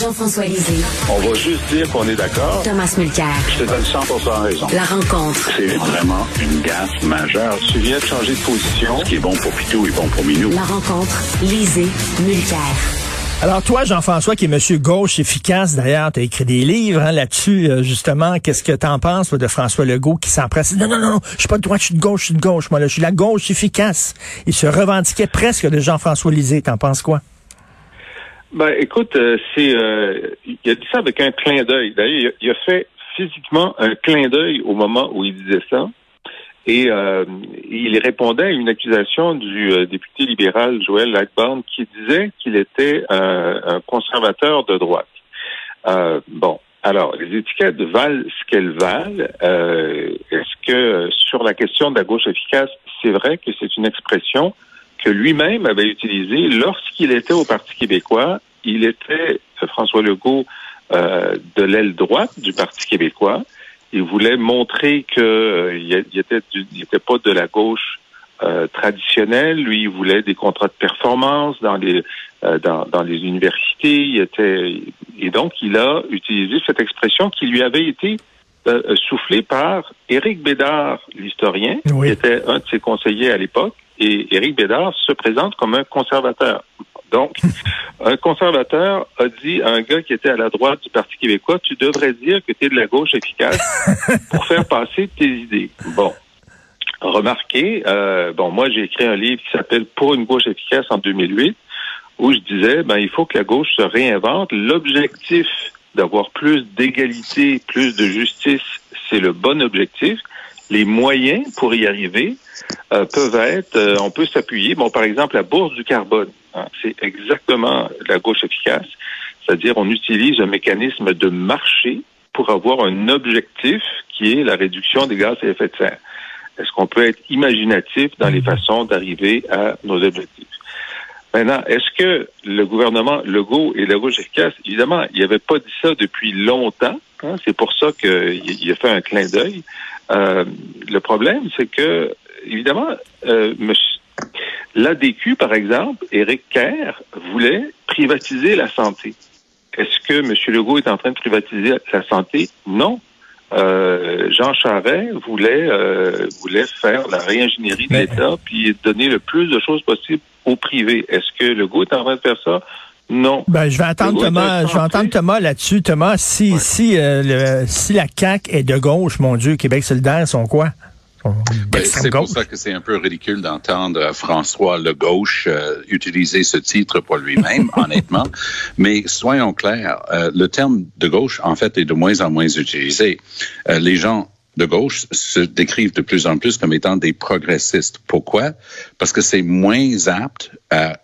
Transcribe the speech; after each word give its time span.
Jean-François 0.00 0.44
Lisée. 0.46 0.84
On 1.08 1.20
va 1.20 1.34
juste 1.34 1.60
dire 1.70 1.88
qu'on 1.90 2.06
est 2.08 2.16
d'accord. 2.16 2.62
Thomas 2.64 2.92
Mulcair. 2.98 3.26
Je 3.48 3.64
te 3.64 3.68
donne 3.68 3.82
100% 3.82 4.42
raison. 4.42 4.66
La 4.72 4.84
rencontre. 4.84 5.50
C'est 5.56 5.76
vraiment 5.76 6.26
une 6.42 6.62
gaffe 6.62 7.02
majeure. 7.04 7.56
Tu 7.70 7.78
viens 7.78 7.98
de 7.98 8.04
changer 8.04 8.34
de 8.34 8.40
position. 8.40 8.98
Ce 8.98 9.04
qui 9.04 9.14
est 9.16 9.20
bon 9.20 9.34
pour 9.34 9.52
Pitou 9.52 9.86
est 9.86 9.92
bon 9.92 10.08
pour 10.08 10.24
Minou. 10.24 10.50
La 10.50 10.64
rencontre. 10.64 11.16
Lisée. 11.42 11.86
Mulcair. 12.26 12.58
Alors 13.42 13.62
toi, 13.62 13.84
Jean-François, 13.84 14.34
qui 14.36 14.46
est 14.46 14.48
monsieur 14.48 14.78
gauche 14.78 15.18
efficace, 15.18 15.74
d'ailleurs, 15.74 16.10
tu 16.10 16.20
as 16.20 16.22
écrit 16.22 16.44
des 16.44 16.64
livres 16.64 17.00
hein, 17.00 17.12
là-dessus, 17.12 17.68
euh, 17.68 17.82
justement. 17.82 18.38
Qu'est-ce 18.40 18.62
que 18.62 18.72
t'en 18.72 18.98
penses 18.98 19.28
toi, 19.28 19.38
de 19.38 19.46
François 19.46 19.84
Legault 19.84 20.16
qui 20.16 20.30
s'empresse? 20.30 20.74
Non, 20.76 20.88
non, 20.88 20.98
non, 20.98 21.20
je 21.34 21.40
suis 21.40 21.48
pas 21.48 21.58
de 21.58 21.62
droite, 21.62 21.80
je 21.80 21.86
suis 21.86 21.94
de 21.94 22.00
gauche, 22.00 22.20
je 22.20 22.24
suis 22.26 22.34
de 22.34 22.40
gauche. 22.40 22.70
Moi, 22.70 22.80
là, 22.80 22.86
je 22.88 22.92
suis 22.94 23.02
la 23.02 23.12
gauche 23.12 23.50
efficace. 23.50 24.14
Il 24.46 24.54
se 24.54 24.66
revendiquait 24.66 25.26
presque 25.26 25.68
de 25.68 25.78
Jean-François 25.78 26.32
Lisée. 26.32 26.62
T'en 26.62 26.78
penses 26.78 27.02
quoi? 27.02 27.20
Ben, 28.54 28.72
écoute, 28.78 29.16
euh, 29.16 29.36
c'est 29.52 29.74
euh, 29.74 30.30
il 30.46 30.70
a 30.70 30.76
dit 30.76 30.86
ça 30.92 30.98
avec 30.98 31.20
un 31.20 31.32
clin 31.32 31.64
d'œil. 31.64 31.92
D'ailleurs, 31.92 32.30
il, 32.40 32.50
a 32.50 32.54
fait 32.64 32.86
physiquement 33.16 33.74
un 33.78 33.96
clin 33.96 34.28
d'œil 34.28 34.60
au 34.60 34.74
moment 34.74 35.10
où 35.12 35.24
il 35.24 35.34
disait 35.34 35.64
ça. 35.68 35.90
Et 36.64 36.88
euh, 36.88 37.24
il 37.68 37.98
répondait 37.98 38.44
à 38.44 38.50
une 38.50 38.68
accusation 38.68 39.34
du 39.34 39.86
député 39.88 40.26
libéral 40.26 40.80
Joël 40.82 41.10
Lightbound 41.10 41.64
qui 41.64 41.88
disait 41.98 42.30
qu'il 42.38 42.54
était 42.54 43.04
un 43.10 43.82
conservateur 43.86 44.64
de 44.64 44.78
droite. 44.78 45.08
bon, 46.28 46.60
alors, 46.84 47.16
les 47.16 47.36
étiquettes 47.36 47.80
valent 47.80 48.22
ce 48.28 48.50
qu'elles 48.50 48.78
valent. 48.78 49.24
Est-ce 50.30 50.54
que 50.64 51.10
sur 51.10 51.42
la 51.42 51.54
question 51.54 51.90
de 51.90 51.98
la 51.98 52.04
gauche 52.04 52.26
efficace, 52.28 52.70
c'est 53.02 53.10
vrai 53.10 53.36
que 53.36 53.50
c'est 53.58 53.76
une 53.76 53.84
expression 53.84 54.54
que 55.04 55.10
lui-même 55.10 55.66
avait 55.66 55.84
utilisé 55.84 56.48
lorsqu'il 56.56 57.12
était 57.12 57.34
au 57.34 57.44
Parti 57.44 57.76
québécois. 57.76 58.40
Il 58.64 58.84
était, 58.84 59.38
euh, 59.62 59.66
François 59.66 60.00
Legault, 60.00 60.46
euh, 60.92 61.36
de 61.56 61.62
l'aile 61.62 61.94
droite 61.94 62.40
du 62.40 62.52
Parti 62.52 62.86
québécois. 62.86 63.42
Il 63.92 64.02
voulait 64.02 64.36
montrer 64.36 65.04
qu'il 65.04 65.22
euh, 65.22 65.78
il 65.78 66.18
était, 66.18 66.40
était 66.80 66.98
pas 66.98 67.18
de 67.22 67.30
la 67.30 67.46
gauche 67.46 68.00
euh, 68.42 68.66
traditionnelle. 68.66 69.62
Lui, 69.62 69.82
il 69.82 69.88
voulait 69.88 70.22
des 70.22 70.34
contrats 70.34 70.66
de 70.66 70.72
performance 70.72 71.56
dans 71.60 71.76
les 71.76 72.02
dans, 72.62 72.84
dans, 72.84 73.02
les 73.02 73.16
universités. 73.16 74.04
Il 74.04 74.20
était 74.20 74.82
et 75.18 75.30
donc 75.30 75.54
il 75.62 75.78
a 75.78 76.02
utilisé 76.10 76.60
cette 76.66 76.78
expression 76.78 77.30
qui 77.30 77.46
lui 77.46 77.62
avait 77.62 77.86
été 77.86 78.18
soufflée 79.08 79.40
par 79.40 79.94
Éric 80.10 80.42
Bédard, 80.42 81.00
l'historien, 81.14 81.78
qui 81.86 82.08
était 82.08 82.42
un 82.46 82.58
de 82.58 82.64
ses 82.70 82.80
conseillers 82.80 83.30
à 83.30 83.38
l'époque 83.38 83.74
et 83.98 84.34
Éric 84.34 84.56
Bédard 84.56 84.92
se 85.06 85.12
présente 85.12 85.54
comme 85.56 85.74
un 85.74 85.84
conservateur. 85.84 86.64
Donc, 87.12 87.36
un 88.04 88.16
conservateur 88.16 89.06
a 89.18 89.28
dit 89.28 89.62
à 89.62 89.68
un 89.68 89.82
gars 89.82 90.02
qui 90.02 90.12
était 90.12 90.30
à 90.30 90.36
la 90.36 90.50
droite 90.50 90.82
du 90.82 90.90
Parti 90.90 91.16
québécois, 91.16 91.58
tu 91.60 91.76
devrais 91.76 92.12
dire 92.12 92.40
que 92.46 92.52
tu 92.52 92.66
es 92.66 92.68
de 92.68 92.74
la 92.74 92.86
gauche 92.86 93.14
efficace 93.14 93.58
pour 94.30 94.44
faire 94.48 94.66
passer 94.66 95.08
tes 95.16 95.28
idées. 95.28 95.70
Bon. 95.94 96.12
Remarquez, 97.00 97.82
euh, 97.86 98.32
bon, 98.32 98.50
moi 98.50 98.70
j'ai 98.70 98.84
écrit 98.84 99.04
un 99.04 99.16
livre 99.16 99.42
qui 99.42 99.50
s'appelle 99.56 99.84
Pour 99.84 100.14
une 100.14 100.24
gauche 100.24 100.46
efficace 100.46 100.86
en 100.90 100.98
2008, 100.98 101.56
où 102.18 102.32
je 102.32 102.38
disais, 102.38 102.82
ben 102.82 102.98
il 102.98 103.10
faut 103.10 103.26
que 103.26 103.36
la 103.36 103.44
gauche 103.44 103.68
se 103.76 103.82
réinvente. 103.82 104.50
L'objectif 104.52 105.46
d'avoir 105.94 106.30
plus 106.30 106.62
d'égalité, 106.74 107.60
plus 107.66 107.94
de 107.96 108.06
justice, 108.06 108.62
c'est 109.08 109.20
le 109.20 109.32
bon 109.32 109.62
objectif. 109.62 110.18
Les 110.70 110.84
moyens 110.84 111.52
pour 111.54 111.74
y 111.74 111.86
arriver, 111.86 112.36
euh, 112.92 113.04
peuvent 113.04 113.34
être, 113.34 113.76
euh, 113.76 113.96
on 114.00 114.10
peut 114.10 114.26
s'appuyer, 114.26 114.74
bon, 114.74 114.90
par 114.90 115.02
exemple, 115.02 115.36
la 115.36 115.42
bourse 115.42 115.74
du 115.74 115.84
carbone. 115.84 116.30
Hein, 116.54 116.66
c'est 116.80 116.94
exactement 117.02 117.88
la 118.08 118.18
gauche 118.18 118.44
efficace, 118.44 118.86
c'est-à-dire 119.44 119.76
on 119.76 119.88
utilise 119.90 120.40
un 120.40 120.46
mécanisme 120.46 121.12
de 121.12 121.28
marché 121.28 122.02
pour 122.32 122.50
avoir 122.50 122.84
un 122.86 123.08
objectif 123.08 123.82
qui 124.16 124.32
est 124.32 124.44
la 124.44 124.56
réduction 124.56 125.06
des 125.06 125.16
gaz 125.16 125.36
à 125.42 125.46
effet 125.46 125.68
de 125.68 125.76
serre. 125.76 125.98
Est-ce 126.58 126.70
qu'on 126.72 126.86
peut 126.86 127.04
être 127.04 127.18
imaginatif 127.28 128.12
dans 128.18 128.28
les 128.28 128.40
façons 128.40 128.84
d'arriver 128.84 129.44
à 129.50 129.76
nos 129.82 130.02
objectifs? 130.02 130.53
Maintenant, 131.34 131.62
est-ce 131.66 131.90
que 131.98 132.28
le 132.44 132.64
gouvernement 132.64 133.20
Legault 133.24 133.74
et 133.74 133.86
la 133.86 133.96
gauche 133.96 134.20
efficace, 134.20 134.52
évidemment, 134.64 135.04
il 135.12 135.20
n'avait 135.20 135.40
pas 135.40 135.58
dit 135.58 135.72
ça 135.82 135.92
depuis 135.98 136.30
longtemps. 136.30 137.00
Hein, 137.24 137.34
c'est 137.44 137.56
pour 137.56 137.72
ça 137.72 137.88
qu'il 137.90 138.70
a 138.70 138.74
fait 138.76 138.90
un 138.90 139.00
clin 139.00 139.26
d'œil. 139.26 139.64
Euh, 140.12 140.44
le 140.88 141.00
problème, 141.00 141.48
c'est 141.56 141.66
que 141.66 142.14
évidemment, 142.46 142.86
euh, 143.26 143.52
l'ADQ, 144.76 145.34
par 145.34 145.54
exemple, 145.54 146.06
Éric 146.12 146.42
Kerr 146.50 147.02
voulait 147.32 147.64
privatiser 147.88 148.54
la 148.54 148.68
santé. 148.68 149.14
Est-ce 149.76 150.06
que 150.06 150.20
M. 150.20 150.34
Legault 150.54 150.78
est 150.78 150.86
en 150.86 150.98
train 150.98 151.10
de 151.10 151.16
privatiser 151.16 151.74
la 151.92 152.02
santé? 152.04 152.48
Non. 152.64 153.00
Euh, 153.52 154.30
Jean 154.30 154.54
Charest 154.54 155.12
voulait 155.26 155.68
euh, 155.68 156.28
voulait 156.40 156.64
faire 156.80 157.08
la 157.08 157.18
réingénierie 157.18 157.88
de 157.88 157.94
l'État 157.94 158.36
puis 158.44 158.76
donner 158.82 159.08
le 159.08 159.18
plus 159.18 159.48
de 159.48 159.60
choses 159.60 159.82
possibles 159.82 160.22
au 160.44 160.56
privé. 160.56 161.04
Est-ce 161.08 161.38
que 161.38 161.52
Legault 161.52 161.82
est 161.82 161.94
en 161.94 162.04
train 162.04 162.16
de 162.16 162.20
faire 162.20 162.36
ça? 162.44 162.60
Non. 163.10 163.44
Ben, 163.48 163.68
je 163.68 163.76
vais 163.76 163.84
attendre 163.84 164.22
Thomas. 164.22 164.66
Je 164.66 164.72
vais 164.72 164.80
entendre 164.80 165.10
Thomas 165.10 165.38
là-dessus. 165.38 165.82
Thomas, 165.82 166.16
si 166.16 166.58
si 166.58 166.96
euh, 166.96 167.66
si 167.66 167.92
la 167.92 168.06
CAC 168.06 168.48
est 168.52 168.62
de 168.62 168.78
gauche, 168.78 169.18
mon 169.18 169.36
Dieu, 169.36 169.56
Québec 169.56 169.84
solidaire 169.84 170.26
sont 170.26 170.46
quoi? 170.46 170.70
Ben, 171.70 171.82
c'est 171.84 172.10
pour 172.10 172.28
ça 172.28 172.44
que 172.44 172.54
c'est 172.54 172.72
un 172.72 172.82
peu 172.82 172.98
ridicule 172.98 173.40
d'entendre 173.40 174.12
François 174.12 174.78
Le 174.78 174.92
Gauche 174.92 175.48
euh, 175.50 175.76
utiliser 175.88 176.42
ce 176.42 176.58
titre 176.58 177.00
pour 177.00 177.16
lui-même, 177.16 177.70
honnêtement. 177.76 178.26
Mais 178.76 179.04
soyons 179.06 179.54
clairs, 179.54 180.02
euh, 180.12 180.30
le 180.34 180.48
terme 180.48 180.84
de 180.98 181.08
gauche, 181.08 181.40
en 181.42 181.56
fait, 181.56 181.78
est 181.78 181.86
de 181.86 181.94
moins 181.94 182.20
en 182.20 182.30
moins 182.30 182.48
utilisé. 182.48 183.18
Euh, 183.70 183.78
les 183.78 183.96
gens 183.96 184.28
de 184.56 184.64
gauche 184.64 185.06
se 185.10 185.40
décrivent 185.40 185.92
de 185.92 186.02
plus 186.02 186.26
en 186.26 186.38
plus 186.38 186.58
comme 186.58 186.72
étant 186.72 186.96
des 186.96 187.12
progressistes. 187.12 187.98
Pourquoi? 188.06 188.52
Parce 188.98 189.12
que 189.12 189.20
c'est 189.20 189.42
moins 189.42 190.06
apte 190.06 190.50
à 190.70 191.00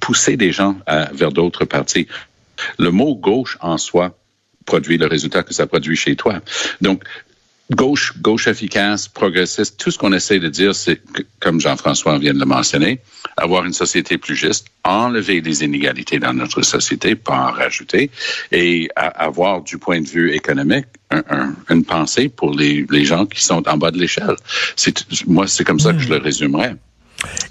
pousser 0.00 0.36
des 0.36 0.52
gens 0.52 0.76
vers 1.12 1.32
d'autres 1.32 1.64
partis. 1.64 2.06
Le 2.78 2.90
mot 2.90 3.14
gauche 3.14 3.58
en 3.60 3.76
soi 3.78 4.18
produit 4.64 4.98
le 4.98 5.06
résultat 5.06 5.42
que 5.42 5.54
ça 5.54 5.66
produit 5.66 5.96
chez 5.96 6.16
toi. 6.16 6.40
Donc, 6.80 7.04
gauche, 7.70 8.14
gauche 8.20 8.46
efficace, 8.46 9.08
progressiste, 9.08 9.78
tout 9.78 9.90
ce 9.90 9.98
qu'on 9.98 10.12
essaie 10.12 10.38
de 10.38 10.48
dire, 10.48 10.74
c'est, 10.74 11.00
comme 11.40 11.60
Jean-François 11.60 12.18
vient 12.18 12.34
de 12.34 12.38
le 12.38 12.46
mentionner, 12.46 13.00
avoir 13.36 13.64
une 13.64 13.72
société 13.72 14.18
plus 14.18 14.36
juste, 14.36 14.68
enlever 14.84 15.40
les 15.40 15.64
inégalités 15.64 16.18
dans 16.18 16.32
notre 16.32 16.62
société, 16.62 17.16
pas 17.16 17.48
en 17.48 17.52
rajouter, 17.52 18.10
et 18.52 18.88
avoir, 18.96 19.62
du 19.62 19.78
point 19.78 20.00
de 20.00 20.08
vue 20.08 20.32
économique, 20.32 20.86
une 21.70 21.84
pensée 21.84 22.28
pour 22.28 22.54
les, 22.54 22.86
les 22.90 23.04
gens 23.04 23.26
qui 23.26 23.42
sont 23.42 23.66
en 23.68 23.76
bas 23.76 23.90
de 23.90 23.98
l'échelle. 23.98 24.36
Moi, 25.26 25.46
c'est 25.46 25.64
comme 25.64 25.80
ça 25.80 25.92
que 25.92 25.98
je 25.98 26.08
le 26.08 26.18
résumerais. 26.18 26.76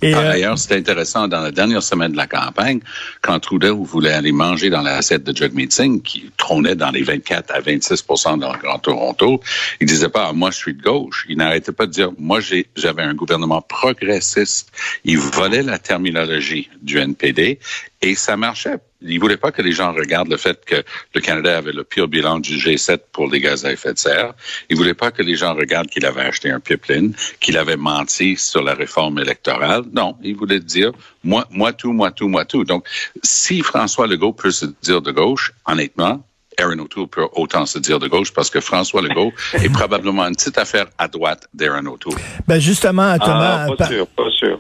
Et 0.06 0.12
Par 0.12 0.24
euh, 0.24 0.32
ailleurs, 0.34 0.60
c'était 0.60 0.76
intéressant, 0.76 1.28
dans 1.28 1.42
la 1.42 1.52
dernière 1.52 1.82
semaine 1.82 2.12
de 2.12 2.18
la 2.18 2.28
campagne, 2.28 2.80
quand 3.24 3.40
Trudeau 3.40 3.84
voulait 3.84 4.14
aller 4.14 4.32
manger 4.32 4.70
dans 4.70 4.84
l'assiette 4.84 5.24
de 5.24 5.36
Jagmeet 5.36 5.72
Singh, 5.72 6.04
qui 6.04 6.32
trônait 6.38 6.76
dans 6.76 6.92
les 6.92 7.02
24 7.02 7.52
à 7.52 7.60
26% 7.60 8.38
dans 8.38 8.54
le 8.54 8.60
Grand 8.60 8.78
Toronto, 8.78 9.42
il 9.82 9.88
disait 9.88 10.10
pas, 10.10 10.32
moi, 10.32 10.52
je 10.52 10.58
suis 10.58 10.76
de 10.76 10.82
gauche. 10.84 11.26
Il 11.28 11.38
n'arrêtait 11.38 11.72
pas 11.72 11.88
de 11.88 11.92
dire, 11.92 12.12
moi, 12.20 12.40
j'avais 12.76 13.02
un 13.02 13.16
gouvernement 13.16 13.62
progressiste. 13.62 14.72
Il 15.06 15.18
volait 15.18 15.64
la 15.64 15.80
terminologie 15.80 16.70
du 16.84 17.00
NPD 17.00 17.58
et 18.04 18.14
ça 18.14 18.38
marchait 18.38 18.78
il 19.08 19.20
voulait 19.20 19.38
pas 19.38 19.52
que 19.52 19.62
les 19.62 19.72
gens 19.72 19.94
regardent 19.94 20.30
le 20.30 20.38
fait 20.38 20.64
que 20.66 20.84
le 21.14 21.22
Canada 21.22 21.58
avait 21.58 21.72
le 21.72 21.84
pire 21.84 22.08
bilan 22.08 22.40
du 22.40 22.58
G7 22.58 23.00
pour 23.12 23.30
les 23.30 23.40
gaz 23.40 23.66
à 23.66 23.72
effet 23.72 23.94
de 23.94 23.98
serre. 23.98 24.34
Il 24.70 24.78
voulait 24.78 24.94
pas 24.94 25.12
que 25.12 25.22
les 25.22 25.36
gens 25.36 25.54
regardent 25.54 25.90
qu'il 25.90 26.06
avait 26.06 26.22
acheté 26.22 26.50
un 26.50 26.60
pipeline, 26.60 27.14
qu'il 27.40 27.58
avait 27.58 27.78
menti 27.78 28.36
sur 28.38 28.62
la 28.64 28.74
réforme 28.74 29.20
électorale. 29.20 29.84
Non, 29.94 30.16
il 30.24 30.36
voulait 30.36 30.60
dire 30.60 30.92
moi, 31.24 31.46
moi 31.52 31.74
tout, 31.74 31.92
moi 31.92 32.12
tout, 32.12 32.28
moi 32.28 32.46
tout. 32.46 32.64
Donc, 32.64 32.86
si 33.24 33.62
François 33.62 34.08
Legault 34.08 34.34
peut 34.34 34.52
se 34.52 34.66
dire 34.82 35.02
de 35.02 35.12
gauche, 35.12 35.54
honnêtement, 35.66 36.24
Aaron 36.58 36.80
O'Toole 36.80 37.08
peut 37.08 37.28
autant 37.34 37.66
se 37.66 37.80
dire 37.80 38.00
de 38.00 38.08
gauche 38.08 38.34
parce 38.34 38.50
que 38.50 38.62
François 38.62 39.02
Legault 39.02 39.34
est 39.54 39.70
probablement 39.70 40.24
une 40.24 40.36
petite 40.36 40.58
affaire 40.58 40.88
à 40.98 41.08
droite 41.08 41.48
d'Aaron 41.54 41.86
O'Toole. 41.86 42.20
Ben 42.48 42.60
justement, 42.60 43.18
Thomas. 43.18 43.68
Ah, 43.70 43.76
pas 43.78 43.88
sûr, 43.88 44.08
pas 44.08 44.30
sûr. 44.32 44.60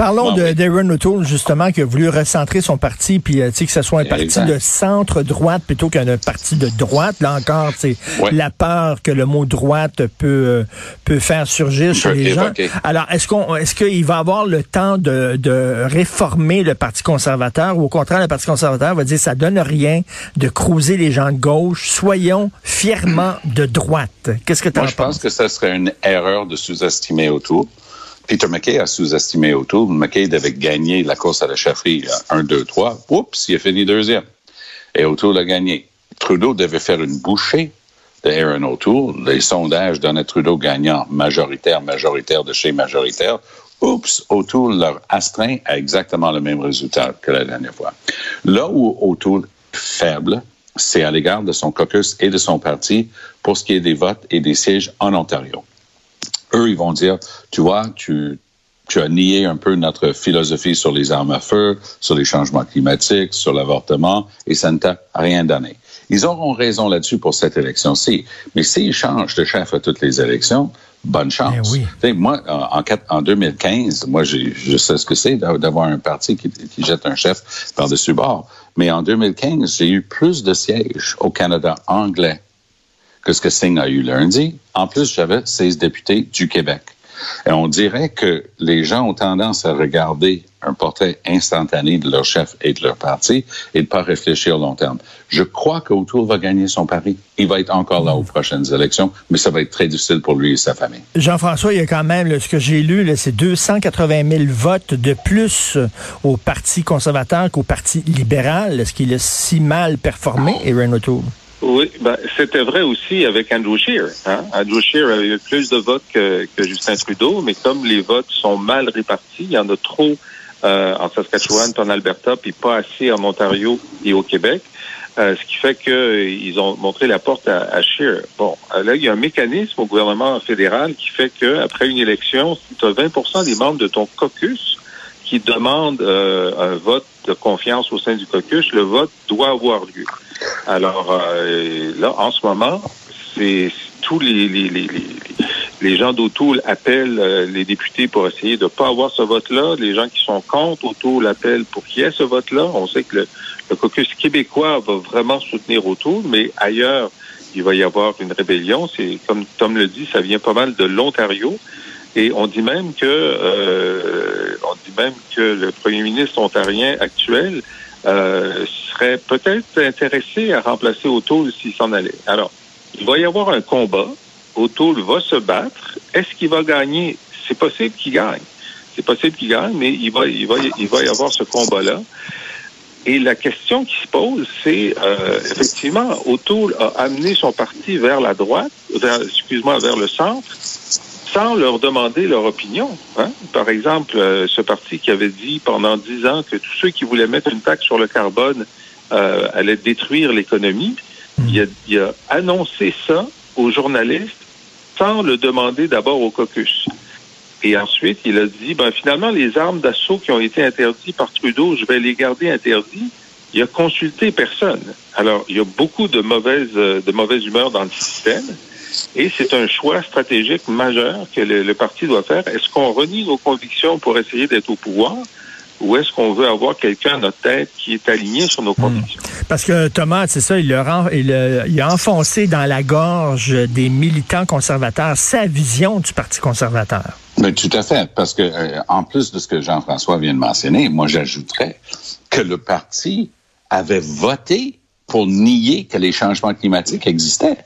Parlons 0.00 0.32
de 0.32 0.52
d'Aaron 0.52 0.88
O'Toole, 0.88 1.26
justement, 1.26 1.72
qui 1.72 1.82
a 1.82 1.84
voulu 1.84 2.08
recentrer 2.08 2.62
son 2.62 2.78
parti, 2.78 3.18
puis 3.18 3.42
euh, 3.42 3.50
que 3.50 3.66
ce 3.66 3.82
soit 3.82 4.00
un 4.00 4.04
parti 4.06 4.40
de 4.46 4.58
centre-droite 4.58 5.62
plutôt 5.66 5.90
qu'un 5.90 6.16
parti 6.16 6.56
de 6.56 6.70
droite. 6.70 7.16
Là 7.20 7.34
encore, 7.34 7.72
c'est 7.76 7.98
la 8.32 8.48
peur 8.48 9.02
que 9.02 9.10
le 9.10 9.26
mot 9.26 9.44
droite 9.44 10.06
peut 10.16 10.26
euh, 10.26 10.64
peut 11.04 11.18
faire 11.18 11.46
surgir 11.46 11.94
chez 11.94 12.14
les 12.14 12.32
gens. 12.32 12.50
Alors, 12.82 13.04
est-ce 13.10 13.28
qu'on 13.28 13.54
est-ce 13.56 13.74
qu'il 13.74 14.06
va 14.06 14.16
avoir 14.16 14.46
le 14.46 14.62
temps 14.62 14.96
de, 14.96 15.36
de 15.36 15.84
réformer 15.84 16.62
le 16.62 16.74
Parti 16.74 17.02
conservateur? 17.02 17.76
Ou 17.76 17.82
au 17.82 17.88
contraire, 17.90 18.20
le 18.20 18.28
Parti 18.28 18.46
conservateur 18.46 18.94
va 18.94 19.04
dire 19.04 19.18
ça 19.18 19.34
donne 19.34 19.58
rien 19.58 20.00
de 20.38 20.48
cruiser 20.48 20.96
les 20.96 21.12
gens 21.12 21.30
de 21.30 21.38
gauche, 21.38 21.90
soyons 21.90 22.50
fièrement 22.62 23.34
de 23.44 23.66
droite. 23.66 24.30
Qu'est-ce 24.46 24.62
que 24.62 24.70
tu 24.70 24.78
en 24.78 24.84
penses? 24.84 24.92
je 24.92 24.96
pense 24.96 25.18
que 25.18 25.28
ce 25.28 25.46
serait 25.48 25.76
une 25.76 25.92
erreur 26.02 26.46
de 26.46 26.56
sous-estimer 26.56 27.28
O'Toole. 27.28 27.66
Peter 28.30 28.46
McKay 28.46 28.78
a 28.78 28.86
sous-estimé 28.86 29.54
O'Toole. 29.54 29.88
McKay 29.92 30.28
devait 30.28 30.52
gagner 30.52 31.02
la 31.02 31.16
course 31.16 31.42
à 31.42 31.48
la 31.48 31.56
chefferie 31.56 32.04
1, 32.28 32.44
2, 32.44 32.64
3. 32.64 33.00
Oups, 33.08 33.48
il 33.48 33.56
a 33.56 33.58
fini 33.58 33.84
deuxième. 33.84 34.22
Et 34.94 35.04
O'Toole 35.04 35.36
a 35.38 35.44
gagné. 35.44 35.88
Trudeau 36.20 36.54
devait 36.54 36.78
faire 36.78 37.02
une 37.02 37.18
bouchée 37.18 37.72
de 38.22 38.30
Aaron 38.30 38.62
O'Toole. 38.62 39.24
Les 39.26 39.40
sondages 39.40 39.98
donnaient 39.98 40.22
Trudeau 40.22 40.56
gagnant 40.56 41.08
majoritaire, 41.10 41.80
majoritaire 41.80 42.44
de 42.44 42.52
chez 42.52 42.70
majoritaire. 42.70 43.40
Oups, 43.80 44.24
O'Toole 44.28 44.78
leur 44.78 45.00
astreint 45.08 45.56
à 45.64 45.76
exactement 45.76 46.30
le 46.30 46.40
même 46.40 46.60
résultat 46.60 47.12
que 47.20 47.32
la 47.32 47.44
dernière 47.44 47.74
fois. 47.74 47.94
Là 48.44 48.68
où 48.68 48.96
O'Toole 49.00 49.42
est 49.42 49.76
faible, 49.76 50.40
c'est 50.76 51.02
à 51.02 51.10
l'égard 51.10 51.42
de 51.42 51.50
son 51.50 51.72
caucus 51.72 52.16
et 52.20 52.30
de 52.30 52.38
son 52.38 52.60
parti 52.60 53.08
pour 53.42 53.56
ce 53.56 53.64
qui 53.64 53.72
est 53.72 53.80
des 53.80 53.94
votes 53.94 54.24
et 54.30 54.38
des 54.38 54.54
sièges 54.54 54.92
en 55.00 55.14
Ontario. 55.14 55.64
Eux, 56.54 56.68
ils 56.68 56.76
vont 56.76 56.92
dire, 56.92 57.18
tu 57.50 57.60
vois, 57.60 57.86
tu, 57.94 58.38
tu 58.88 59.00
as 59.00 59.08
nié 59.08 59.46
un 59.46 59.56
peu 59.56 59.74
notre 59.76 60.12
philosophie 60.12 60.74
sur 60.74 60.92
les 60.92 61.12
armes 61.12 61.30
à 61.30 61.40
feu, 61.40 61.78
sur 62.00 62.14
les 62.14 62.24
changements 62.24 62.64
climatiques, 62.64 63.34
sur 63.34 63.52
l'avortement, 63.52 64.26
et 64.46 64.54
ça 64.54 64.72
ne 64.72 64.78
t'a 64.78 64.98
rien 65.14 65.44
donné. 65.44 65.76
Ils 66.10 66.26
auront 66.26 66.52
raison 66.52 66.88
là-dessus 66.88 67.18
pour 67.18 67.34
cette 67.34 67.56
élection-ci. 67.56 68.24
Mais 68.56 68.64
s'ils 68.64 68.92
changent 68.92 69.36
de 69.36 69.44
chef 69.44 69.72
à 69.74 69.78
toutes 69.78 70.00
les 70.00 70.20
élections, 70.20 70.72
bonne 71.04 71.30
chance. 71.30 71.72
Eh 72.02 72.12
moi, 72.12 72.42
en, 72.48 72.82
en 73.08 73.22
2015, 73.22 74.06
moi, 74.08 74.24
je 74.24 74.76
sais 74.76 74.96
ce 74.96 75.06
que 75.06 75.14
c'est 75.14 75.36
d'avoir 75.36 75.86
un 75.86 75.98
parti 75.98 76.36
qui, 76.36 76.50
qui, 76.50 76.82
jette 76.84 77.06
un 77.06 77.14
chef 77.14 77.72
par-dessus 77.76 78.12
bord. 78.12 78.48
Mais 78.76 78.90
en 78.90 79.02
2015, 79.02 79.76
j'ai 79.76 79.88
eu 79.88 80.02
plus 80.02 80.42
de 80.42 80.52
sièges 80.52 81.14
au 81.20 81.30
Canada 81.30 81.76
anglais 81.86 82.42
que 83.22 83.32
ce 83.32 83.40
que 83.40 83.50
Singh 83.50 83.78
a 83.78 83.88
eu 83.88 84.02
lundi. 84.02 84.56
En 84.74 84.86
plus, 84.86 85.12
j'avais 85.12 85.42
16 85.44 85.78
députés 85.78 86.22
du 86.22 86.48
Québec. 86.48 86.82
Et 87.46 87.52
on 87.52 87.68
dirait 87.68 88.08
que 88.08 88.44
les 88.58 88.84
gens 88.84 89.06
ont 89.06 89.14
tendance 89.14 89.64
à 89.64 89.74
regarder 89.74 90.42
un 90.62 90.74
portrait 90.74 91.18
instantané 91.26 91.98
de 91.98 92.10
leur 92.10 92.24
chef 92.24 92.56
et 92.60 92.74
de 92.74 92.82
leur 92.82 92.96
parti 92.96 93.44
et 93.72 93.82
de 93.82 93.86
pas 93.86 94.02
réfléchir 94.02 94.58
long 94.58 94.74
terme. 94.74 94.98
Je 95.28 95.42
crois 95.42 95.80
qu'Autour 95.80 96.26
va 96.26 96.38
gagner 96.38 96.68
son 96.68 96.86
pari. 96.86 97.16
Il 97.38 97.46
va 97.46 97.60
être 97.60 97.74
encore 97.74 98.04
là 98.04 98.14
aux 98.14 98.22
prochaines 98.22 98.72
élections, 98.72 99.10
mais 99.30 99.38
ça 99.38 99.50
va 99.50 99.62
être 99.62 99.70
très 99.70 99.88
difficile 99.88 100.20
pour 100.20 100.34
lui 100.34 100.52
et 100.52 100.56
sa 100.56 100.74
famille. 100.74 101.00
Jean-François, 101.14 101.72
il 101.72 101.78
y 101.78 101.82
a 101.82 101.86
quand 101.86 102.04
même, 102.04 102.38
ce 102.38 102.48
que 102.48 102.58
j'ai 102.58 102.82
lu, 102.82 103.10
c'est 103.16 103.34
280 103.34 104.28
000 104.28 104.44
votes 104.48 104.94
de 104.94 105.14
plus 105.24 105.78
au 106.24 106.36
Parti 106.36 106.82
conservateur 106.82 107.50
qu'au 107.50 107.62
Parti 107.62 108.02
libéral. 108.06 108.80
Est-ce 108.80 108.92
qu'il 108.92 109.14
a 109.14 109.18
si 109.18 109.60
mal 109.60 109.96
performé, 109.96 110.56
Aaron 110.66 110.92
O'Toole? 110.92 111.22
Oui, 111.62 111.90
ben, 112.00 112.16
c'était 112.36 112.62
vrai 112.62 112.80
aussi 112.80 113.24
avec 113.26 113.52
Andrew 113.52 113.76
Scheer. 113.76 114.08
Hein? 114.26 114.44
Andrew 114.54 114.80
Scheer 114.80 115.08
avait 115.08 115.28
eu 115.28 115.38
plus 115.38 115.68
de 115.68 115.76
votes 115.76 116.04
que, 116.12 116.48
que, 116.56 116.66
Justin 116.66 116.96
Trudeau, 116.96 117.42
mais 117.42 117.54
comme 117.54 117.84
les 117.84 118.00
votes 118.00 118.30
sont 118.30 118.56
mal 118.56 118.88
répartis, 118.88 119.44
il 119.44 119.52
y 119.52 119.58
en 119.58 119.68
a 119.68 119.76
trop 119.76 120.16
euh, 120.64 120.94
en 120.98 121.10
Saskatchewan, 121.10 121.72
en 121.76 121.90
Alberta, 121.90 122.36
puis 122.36 122.52
pas 122.52 122.76
assez 122.76 123.12
en 123.12 123.22
Ontario 123.24 123.78
et 124.04 124.14
au 124.14 124.22
Québec. 124.22 124.62
Euh, 125.18 125.34
ce 125.36 125.44
qui 125.44 125.56
fait 125.56 125.74
qu'ils 125.74 126.58
ont 126.60 126.76
montré 126.76 127.06
la 127.06 127.18
porte 127.18 127.48
à, 127.48 127.62
à 127.62 127.82
Scheer. 127.82 128.22
Bon, 128.38 128.56
euh, 128.74 128.82
là, 128.82 128.94
il 128.94 129.02
y 129.02 129.08
a 129.08 129.12
un 129.12 129.16
mécanisme 129.16 129.80
au 129.80 129.86
gouvernement 129.86 130.38
fédéral 130.40 130.94
qui 130.94 131.08
fait 131.08 131.30
que 131.30 131.58
après 131.58 131.88
une 131.88 131.98
élection, 131.98 132.54
si 132.54 132.76
tu 132.76 132.86
as 132.86 132.92
20% 132.92 133.44
des 133.44 133.56
membres 133.56 133.78
de 133.78 133.88
ton 133.88 134.06
caucus 134.06 134.76
qui 135.24 135.40
demandent 135.40 136.00
euh, 136.00 136.52
un 136.58 136.76
vote 136.76 137.06
de 137.26 137.34
confiance 137.34 137.92
au 137.92 137.98
sein 137.98 138.14
du 138.14 138.24
caucus, 138.24 138.72
le 138.72 138.82
vote 138.82 139.10
doit 139.28 139.50
avoir 139.50 139.84
lieu. 139.84 140.06
Alors 140.66 141.10
euh, 141.10 141.92
là, 141.98 142.14
en 142.18 142.30
ce 142.30 142.44
moment, 142.46 142.82
c'est 143.34 143.70
tous 144.02 144.18
les, 144.18 144.48
les, 144.48 144.68
les, 144.68 144.88
les 145.80 145.96
gens 145.96 146.12
d'Autoul 146.12 146.60
appellent 146.66 147.18
euh, 147.18 147.46
les 147.46 147.64
députés 147.64 148.08
pour 148.08 148.26
essayer 148.26 148.56
de 148.56 148.64
ne 148.64 148.68
pas 148.68 148.88
avoir 148.88 149.10
ce 149.10 149.22
vote-là. 149.22 149.76
Les 149.78 149.94
gens 149.94 150.08
qui 150.08 150.22
sont 150.22 150.40
contre 150.42 150.84
Autoul 150.84 151.26
appellent 151.26 151.64
pour 151.64 151.84
qu'il 151.84 152.02
y 152.02 152.06
ait 152.06 152.10
ce 152.10 152.22
vote-là. 152.22 152.64
On 152.74 152.86
sait 152.86 153.02
que 153.02 153.26
le, 153.68 153.76
caucus 153.76 154.14
québécois 154.14 154.80
va 154.80 154.94
vraiment 154.96 155.40
soutenir 155.40 155.86
Autoul, 155.86 156.22
mais 156.28 156.50
ailleurs, 156.56 157.10
il 157.54 157.62
va 157.62 157.74
y 157.74 157.82
avoir 157.82 158.14
une 158.20 158.32
rébellion. 158.32 158.88
C'est 158.94 159.18
comme 159.26 159.44
Tom 159.58 159.76
le 159.76 159.86
dit, 159.86 160.08
ça 160.12 160.20
vient 160.20 160.38
pas 160.38 160.52
mal 160.52 160.74
de 160.74 160.84
l'Ontario. 160.84 161.58
Et 162.16 162.32
on 162.34 162.46
dit 162.48 162.62
même 162.62 162.92
que 162.92 163.06
euh, 163.06 164.56
on 164.64 164.74
dit 164.84 164.92
même 164.98 165.14
que 165.34 165.40
le 165.40 165.70
premier 165.70 166.02
ministre 166.02 166.38
ontarien 166.38 166.96
actuel 166.98 167.62
euh, 168.06 168.64
serait 168.66 169.18
peut-être 169.18 169.78
intéressé 169.78 170.52
à 170.52 170.60
remplacer 170.60 171.08
O'Toole 171.08 171.52
s'il 171.52 171.74
s'en 171.74 171.92
allait. 171.92 172.14
Alors, 172.26 172.50
il 172.98 173.06
va 173.06 173.18
y 173.18 173.24
avoir 173.24 173.50
un 173.50 173.60
combat. 173.60 174.08
O'Toole 174.56 175.00
va 175.02 175.20
se 175.20 175.36
battre. 175.36 175.98
Est-ce 176.14 176.34
qu'il 176.34 176.48
va 176.48 176.62
gagner? 176.62 177.16
C'est 177.46 177.58
possible 177.58 177.94
qu'il 177.94 178.12
gagne. 178.12 178.42
C'est 178.94 179.04
possible 179.04 179.36
qu'il 179.36 179.48
gagne, 179.48 179.74
mais 179.74 179.92
il 179.92 180.10
va, 180.10 180.26
il 180.26 180.46
va, 180.46 180.56
il 180.78 180.88
va 180.88 181.02
y 181.02 181.08
avoir 181.08 181.32
ce 181.32 181.44
combat-là. 181.44 182.00
Et 183.06 183.18
la 183.18 183.34
question 183.34 183.84
qui 183.84 183.94
se 184.02 184.08
pose, 184.08 184.46
c'est 184.62 184.94
euh, 185.02 185.40
effectivement, 185.50 186.10
O'Toole 186.26 186.76
a 186.78 186.88
amené 187.02 187.34
son 187.34 187.52
parti 187.52 187.96
vers 187.96 188.20
la 188.20 188.34
droite, 188.34 188.72
excuse-moi, 188.92 189.78
vers 189.78 189.96
le 189.96 190.06
centre, 190.06 190.46
sans 191.32 191.54
leur 191.54 191.78
demander 191.78 192.26
leur 192.26 192.44
opinion. 192.44 192.90
Hein? 193.16 193.30
Par 193.52 193.68
exemple, 193.68 194.16
euh, 194.16 194.46
ce 194.48 194.60
parti 194.60 194.98
qui 194.98 195.10
avait 195.10 195.28
dit 195.28 195.60
pendant 195.64 195.96
dix 195.96 196.26
ans 196.26 196.42
que 196.42 196.56
tous 196.56 196.76
ceux 196.80 196.90
qui 196.90 197.04
voulaient 197.04 197.26
mettre 197.26 197.52
une 197.52 197.60
taxe 197.60 197.84
sur 197.84 197.98
le 197.98 198.08
carbone 198.08 198.66
euh, 199.12 199.48
allaient 199.54 199.76
détruire 199.76 200.32
l'économie, 200.32 200.96
hmm. 201.38 201.48
il, 201.48 201.68
il, 201.88 201.98
a 202.00 202.14
annoncé 202.28 202.94
ça 203.06 203.26
aux 203.56 203.70
journalistes 203.70 204.36
sans 204.98 205.22
le 205.22 205.36
demander 205.36 205.88
d'abord 205.88 206.20
au 206.20 206.30
caucus. 206.30 206.86
Et 207.62 207.76
ensuite, 207.76 208.20
il 208.24 208.38
a 208.38 208.46
dit, 208.46 208.74
ben, 208.74 208.90
finalement, 208.90 209.30
les 209.30 209.56
armes 209.58 209.80
d'assaut 209.80 210.18
qui 210.18 210.30
ont 210.30 210.40
été 210.40 210.62
interdites 210.62 211.16
par 211.16 211.32
Trudeau, 211.32 211.76
je 211.76 211.84
vais 211.84 211.98
les 211.98 212.14
garder 212.14 212.50
interdites. 212.50 213.12
Il 213.52 213.62
a 213.62 213.66
consulté 213.66 214.30
personne. 214.30 214.82
Alors, 215.14 215.44
il 215.48 215.56
y 215.56 215.60
a 215.60 215.64
beaucoup 215.64 216.08
de 216.08 216.20
mauvaise, 216.20 216.70
euh, 216.76 217.00
de 217.00 217.12
mauvaise 217.12 217.44
humeur 217.44 217.70
dans 217.70 217.82
le 217.82 217.90
système. 217.90 218.44
Et 219.16 219.30
c'est 219.36 219.54
un 219.54 219.66
choix 219.66 220.02
stratégique 220.02 220.68
majeur 220.68 221.26
que 221.34 221.40
le, 221.40 221.74
parti 221.74 222.06
doit 222.06 222.22
faire. 222.22 222.46
Est-ce 222.48 222.68
qu'on 222.68 222.92
renie 222.92 223.24
nos 223.24 223.38
convictions 223.38 223.98
pour 223.98 224.18
essayer 224.18 224.46
d'être 224.46 224.70
au 224.70 224.76
pouvoir? 224.76 225.16
ou 225.80 225.96
est-ce 225.96 226.12
qu'on 226.12 226.34
veut 226.34 226.46
avoir 226.46 226.76
quelqu'un 226.76 227.14
à 227.14 227.18
notre 227.18 227.38
tête 227.38 227.70
qui 227.76 227.94
est 227.94 228.08
aligné 228.08 228.46
sur 228.46 228.62
nos 228.62 228.72
hmm. 228.72 228.82
convictions? 228.82 229.22
Parce 229.48 229.64
que 229.64 229.88
Thomas, 229.88 230.26
c'est 230.28 230.40
ça, 230.40 230.58
il 230.58 230.72
a, 230.74 231.08
il, 231.12 231.80
a, 231.80 231.92
enfoncé 231.92 232.46
dans 232.46 232.68
la 232.68 232.82
gorge 232.82 233.54
des 233.68 233.88
militants 233.88 234.46
conservateurs 234.46 235.16
sa 235.16 235.46
vision 235.46 235.98
du 236.00 236.12
Parti 236.12 236.40
conservateur. 236.40 237.18
Mais 237.38 237.52
tout 237.52 237.70
à 237.72 237.82
fait, 237.82 238.10
parce 238.14 238.34
que 238.34 238.42
euh, 238.42 238.80
en 238.88 239.02
plus 239.02 239.32
de 239.32 239.38
ce 239.38 239.48
que 239.48 239.60
Jean-François 239.60 240.18
vient 240.18 240.34
de 240.34 240.38
mentionner, 240.38 240.88
moi 240.90 241.06
j'ajouterais 241.06 241.80
que 242.28 242.42
le 242.42 242.58
parti 242.58 243.30
avait 243.70 244.00
voté 244.00 244.78
pour 245.06 245.26
nier 245.26 245.86
que 245.86 245.96
les 245.96 246.12
changements 246.12 246.54
climatiques 246.54 247.06
existaient. 247.06 247.56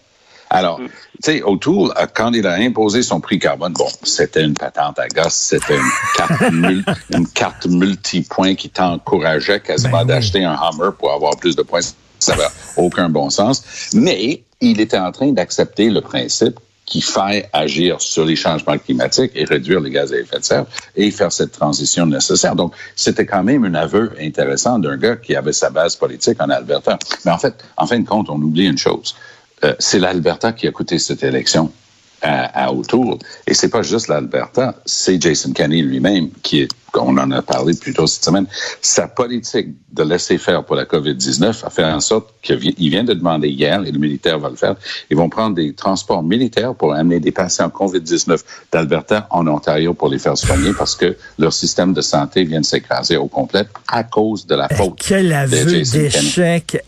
Alors, 0.54 0.80
mm. 0.80 0.86
tu 0.86 0.92
sais, 1.22 1.42
O'Toole, 1.42 1.92
quand 2.14 2.32
il 2.32 2.46
a 2.46 2.54
imposé 2.54 3.02
son 3.02 3.20
prix 3.20 3.38
carbone, 3.38 3.72
bon, 3.72 3.88
c'était 4.02 4.42
une 4.42 4.54
patente 4.54 4.98
à 4.98 5.08
gosse, 5.08 5.34
c'était 5.34 5.76
une 5.76 5.90
carte, 6.16 6.42
une 7.10 7.26
carte 7.28 7.66
multipoint 7.66 8.54
qui 8.54 8.70
t'encourageait 8.70 9.60
quasiment 9.60 10.04
ben 10.04 10.06
d'acheter 10.06 10.44
un 10.44 10.54
Hummer 10.54 10.90
pour 10.98 11.12
avoir 11.12 11.36
plus 11.36 11.56
de 11.56 11.62
points. 11.62 11.80
Ça 12.20 12.36
n'avait 12.36 12.48
aucun 12.76 13.08
bon 13.08 13.28
sens. 13.30 13.90
Mais 13.92 14.42
il 14.60 14.80
était 14.80 14.98
en 14.98 15.12
train 15.12 15.32
d'accepter 15.32 15.90
le 15.90 16.00
principe 16.00 16.58
qu'il 16.86 17.02
fallait 17.02 17.48
agir 17.52 18.00
sur 18.00 18.24
les 18.24 18.36
changements 18.36 18.78
climatiques 18.78 19.32
et 19.34 19.44
réduire 19.44 19.80
les 19.80 19.90
gaz 19.90 20.12
à 20.12 20.18
effet 20.18 20.38
de 20.38 20.44
serre 20.44 20.66
et 20.96 21.10
faire 21.10 21.32
cette 21.32 21.52
transition 21.52 22.06
nécessaire. 22.06 22.54
Donc, 22.54 22.74
c'était 22.94 23.26
quand 23.26 23.42
même 23.42 23.64
un 23.64 23.74
aveu 23.74 24.12
intéressant 24.20 24.78
d'un 24.78 24.96
gars 24.96 25.16
qui 25.16 25.34
avait 25.34 25.52
sa 25.52 25.70
base 25.70 25.96
politique 25.96 26.40
en 26.40 26.50
Alberta. 26.50 26.98
Mais 27.24 27.32
en 27.32 27.38
fait, 27.38 27.54
en 27.76 27.86
fin 27.86 27.98
de 27.98 28.06
compte, 28.06 28.28
on 28.28 28.40
oublie 28.40 28.66
une 28.66 28.78
chose. 28.78 29.14
Euh, 29.64 29.74
c'est 29.78 29.98
l'Alberta 29.98 30.52
qui 30.52 30.66
a 30.66 30.70
coûté 30.70 30.98
cette 30.98 31.22
élection 31.22 31.72
à, 32.22 32.66
à 32.66 32.72
Autour. 32.72 33.18
Et 33.46 33.54
c'est 33.54 33.68
pas 33.68 33.82
juste 33.82 34.08
l'Alberta, 34.08 34.74
c'est 34.84 35.20
Jason 35.20 35.52
Kenney 35.52 35.82
lui-même 35.82 36.30
qui 36.42 36.60
est, 36.60 36.68
on 36.94 37.16
en 37.18 37.30
a 37.32 37.42
parlé 37.42 37.74
plus 37.74 37.92
tôt 37.92 38.06
cette 38.06 38.24
semaine, 38.24 38.46
sa 38.80 39.08
politique 39.08 39.68
de 39.92 40.02
laisser 40.04 40.38
faire 40.38 40.64
pour 40.64 40.76
la 40.76 40.84
COVID-19 40.84 41.66
a 41.66 41.70
fait 41.70 41.84
en 41.84 42.00
sorte 42.00 42.32
qu'il 42.40 42.90
vient 42.90 43.02
de 43.02 43.14
demander 43.14 43.48
hier, 43.48 43.82
et 43.84 43.90
le 43.90 43.98
militaire 43.98 44.38
va 44.38 44.48
le 44.48 44.54
faire, 44.56 44.76
ils 45.10 45.16
vont 45.16 45.28
prendre 45.28 45.56
des 45.56 45.74
transports 45.74 46.22
militaires 46.22 46.74
pour 46.74 46.94
amener 46.94 47.18
des 47.18 47.32
patients 47.32 47.68
COVID-19 47.68 48.40
d'Alberta 48.70 49.26
en 49.30 49.46
Ontario 49.48 49.92
pour 49.92 50.08
les 50.08 50.20
faire 50.20 50.38
soigner 50.38 50.72
parce 50.78 50.94
que 50.94 51.16
leur 51.38 51.52
système 51.52 51.92
de 51.92 52.00
santé 52.00 52.44
vient 52.44 52.60
de 52.60 52.66
s'écraser 52.66 53.16
au 53.16 53.26
complet 53.26 53.64
à 53.88 54.04
cause 54.04 54.46
de 54.46 54.54
la 54.54 54.68
faute. 54.68 54.94
Quel 55.04 55.32
aveu 55.32 55.64
d'échec 55.64 56.78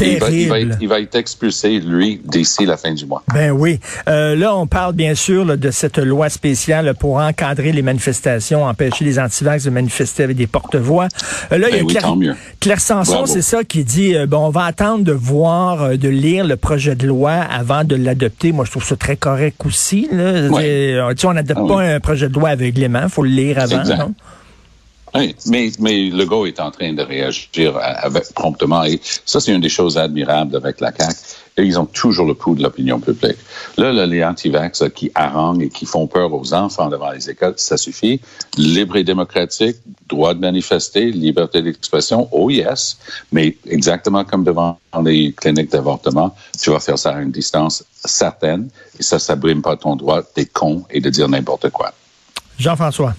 il 0.00 0.18
va, 0.18 0.58
il, 0.58 0.88
va 0.88 1.00
être, 1.00 1.14
expulsé, 1.14 1.80
lui, 1.80 2.20
d'ici 2.24 2.66
la 2.66 2.76
fin 2.76 2.92
du 2.92 3.06
mois. 3.06 3.22
Ben 3.32 3.50
oui. 3.50 3.78
Euh, 4.08 4.34
là, 4.34 4.56
on 4.56 4.66
parle 4.66 4.94
bien 4.94 5.14
sûr 5.14 5.56
de 5.56 5.70
cette 5.70 5.98
loi 5.98 6.28
spéciale 6.28 6.94
pour 6.98 7.16
encadrer 7.16 7.72
les 7.72 7.82
manifestations, 7.82 8.64
empêcher 8.64 9.04
les 9.04 9.18
antivax 9.18 9.64
de 9.64 9.70
manifester 9.70 10.24
avec 10.24 10.36
des 10.36 10.46
porte-voix. 10.46 11.08
Euh, 11.52 11.58
là, 11.58 11.68
il 11.70 11.76
y 11.76 11.80
a 11.80 11.82
ben 11.82 12.18
Claire, 12.18 12.36
Claire 12.60 12.80
Sanson, 12.80 13.26
c'est 13.26 13.42
ça, 13.42 13.62
qui 13.64 13.84
dit, 13.84 14.16
euh, 14.16 14.26
bon, 14.26 14.46
on 14.46 14.50
va 14.50 14.64
attendre 14.64 15.04
de 15.04 15.12
voir, 15.12 15.96
de 15.96 16.08
lire 16.08 16.44
le 16.44 16.56
projet 16.56 16.94
de 16.96 17.06
loi 17.06 17.32
avant 17.32 17.84
de 17.84 17.96
l'adopter. 17.96 18.52
Moi, 18.52 18.64
je 18.64 18.70
trouve 18.70 18.84
ça 18.84 18.96
très 18.96 19.16
correct 19.16 19.64
aussi. 19.64 20.08
Là. 20.10 20.48
on 21.24 21.32
n'adopte 21.32 21.60
ah 21.64 21.68
pas 21.68 21.80
un 21.82 22.00
projet 22.00 22.28
de 22.28 22.34
loi 22.34 22.50
aveuglément, 22.50 23.02
il 23.04 23.08
faut 23.10 23.22
le 23.22 23.30
lire 23.30 23.58
avant, 23.58 23.84
non? 23.84 24.14
Oui, 25.16 25.36
mais, 25.46 25.70
mais 25.78 26.10
Legault 26.10 26.46
est 26.46 26.58
en 26.58 26.72
train 26.72 26.92
de 26.92 27.02
réagir 27.02 27.78
avec, 27.80 28.32
promptement. 28.34 28.82
Et 28.82 29.00
ça, 29.24 29.38
c'est 29.38 29.52
une 29.52 29.60
des 29.60 29.68
choses 29.68 29.96
admirables 29.96 30.56
avec 30.56 30.80
la 30.80 30.92
CAQ. 30.92 31.14
Et 31.56 31.62
ils 31.62 31.78
ont 31.78 31.86
toujours 31.86 32.26
le 32.26 32.34
pouls 32.34 32.56
de 32.56 32.64
l'opinion 32.64 32.98
publique. 32.98 33.36
Là, 33.76 33.92
là 33.92 34.06
les 34.06 34.24
anti-vax 34.24 34.82
qui 34.92 35.12
haranguent 35.14 35.62
et 35.62 35.68
qui 35.68 35.86
font 35.86 36.08
peur 36.08 36.34
aux 36.34 36.52
enfants 36.52 36.88
devant 36.88 37.12
les 37.12 37.30
écoles, 37.30 37.54
ça 37.58 37.76
suffit. 37.76 38.20
Libre 38.56 38.96
et 38.96 39.04
démocratique, 39.04 39.76
droit 40.08 40.34
de 40.34 40.40
manifester, 40.40 41.12
liberté 41.12 41.62
d'expression, 41.62 42.28
oh 42.32 42.50
yes. 42.50 42.98
Mais 43.30 43.56
exactement 43.68 44.24
comme 44.24 44.42
devant 44.42 44.80
les 45.04 45.32
cliniques 45.32 45.70
d'avortement, 45.70 46.34
tu 46.60 46.70
vas 46.70 46.80
faire 46.80 46.98
ça 46.98 47.10
à 47.10 47.20
une 47.20 47.30
distance 47.30 47.84
certaine. 48.04 48.68
Et 48.98 49.04
ça, 49.04 49.20
ça 49.20 49.36
brime 49.36 49.62
pas 49.62 49.76
ton 49.76 49.94
droit 49.94 50.22
d'être 50.34 50.52
con 50.52 50.84
et 50.90 51.00
de 51.00 51.08
dire 51.08 51.28
n'importe 51.28 51.70
quoi. 51.70 51.92
Jean-François. 52.58 53.14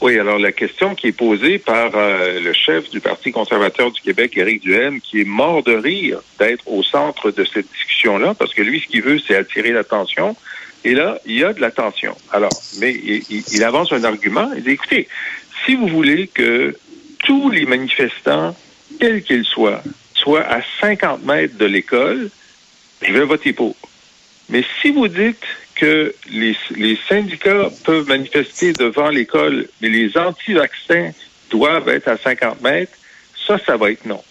Oui, 0.00 0.18
alors 0.18 0.38
la 0.38 0.52
question 0.52 0.94
qui 0.94 1.08
est 1.08 1.12
posée 1.12 1.58
par 1.58 1.90
euh, 1.94 2.40
le 2.40 2.54
chef 2.54 2.88
du 2.88 3.00
Parti 3.00 3.32
conservateur 3.32 3.90
du 3.90 4.00
Québec, 4.00 4.34
Éric 4.34 4.62
Duhem, 4.62 4.98
qui 4.98 5.20
est 5.20 5.26
mort 5.26 5.62
de 5.62 5.74
rire 5.74 6.20
d'être 6.38 6.66
au 6.66 6.82
centre 6.82 7.30
de 7.30 7.44
cette 7.44 7.70
discussion-là, 7.70 8.32
parce 8.32 8.54
que 8.54 8.62
lui, 8.62 8.80
ce 8.80 8.86
qu'il 8.86 9.02
veut, 9.02 9.18
c'est 9.18 9.36
attirer 9.36 9.72
l'attention. 9.72 10.36
Et 10.84 10.94
là, 10.94 11.18
il 11.26 11.36
y 11.36 11.44
a 11.44 11.52
de 11.52 11.60
l'attention. 11.60 12.16
Alors, 12.32 12.52
mais 12.78 12.92
il, 12.94 13.62
avance 13.62 13.92
un 13.92 14.02
argument. 14.04 14.50
Il 14.56 14.62
dit, 14.62 14.70
écoutez, 14.70 15.06
si 15.66 15.74
vous 15.74 15.88
voulez 15.88 16.28
que 16.28 16.74
tous 17.18 17.50
les 17.50 17.66
manifestants, 17.66 18.56
quels 18.98 19.22
qu'ils 19.22 19.44
soient, 19.44 19.82
soient 20.14 20.46
à 20.46 20.62
50 20.80 21.24
mètres 21.26 21.58
de 21.58 21.66
l'école, 21.66 22.30
je 23.02 23.12
vais 23.12 23.26
voter 23.26 23.52
pour. 23.52 23.76
Mais 24.48 24.64
si 24.80 24.90
vous 24.92 25.08
dites 25.08 25.44
que 25.80 26.14
les, 26.30 26.54
les 26.76 26.98
syndicats 27.08 27.70
peuvent 27.84 28.06
manifester 28.06 28.72
devant 28.74 29.08
l'école, 29.08 29.66
mais 29.80 29.88
les 29.88 30.16
anti-vaccins 30.16 31.12
doivent 31.50 31.88
être 31.88 32.08
à 32.08 32.18
50 32.18 32.60
mètres, 32.60 32.92
ça, 33.46 33.58
ça 33.64 33.76
va 33.76 33.90
être 33.90 34.04
non. 34.04 34.22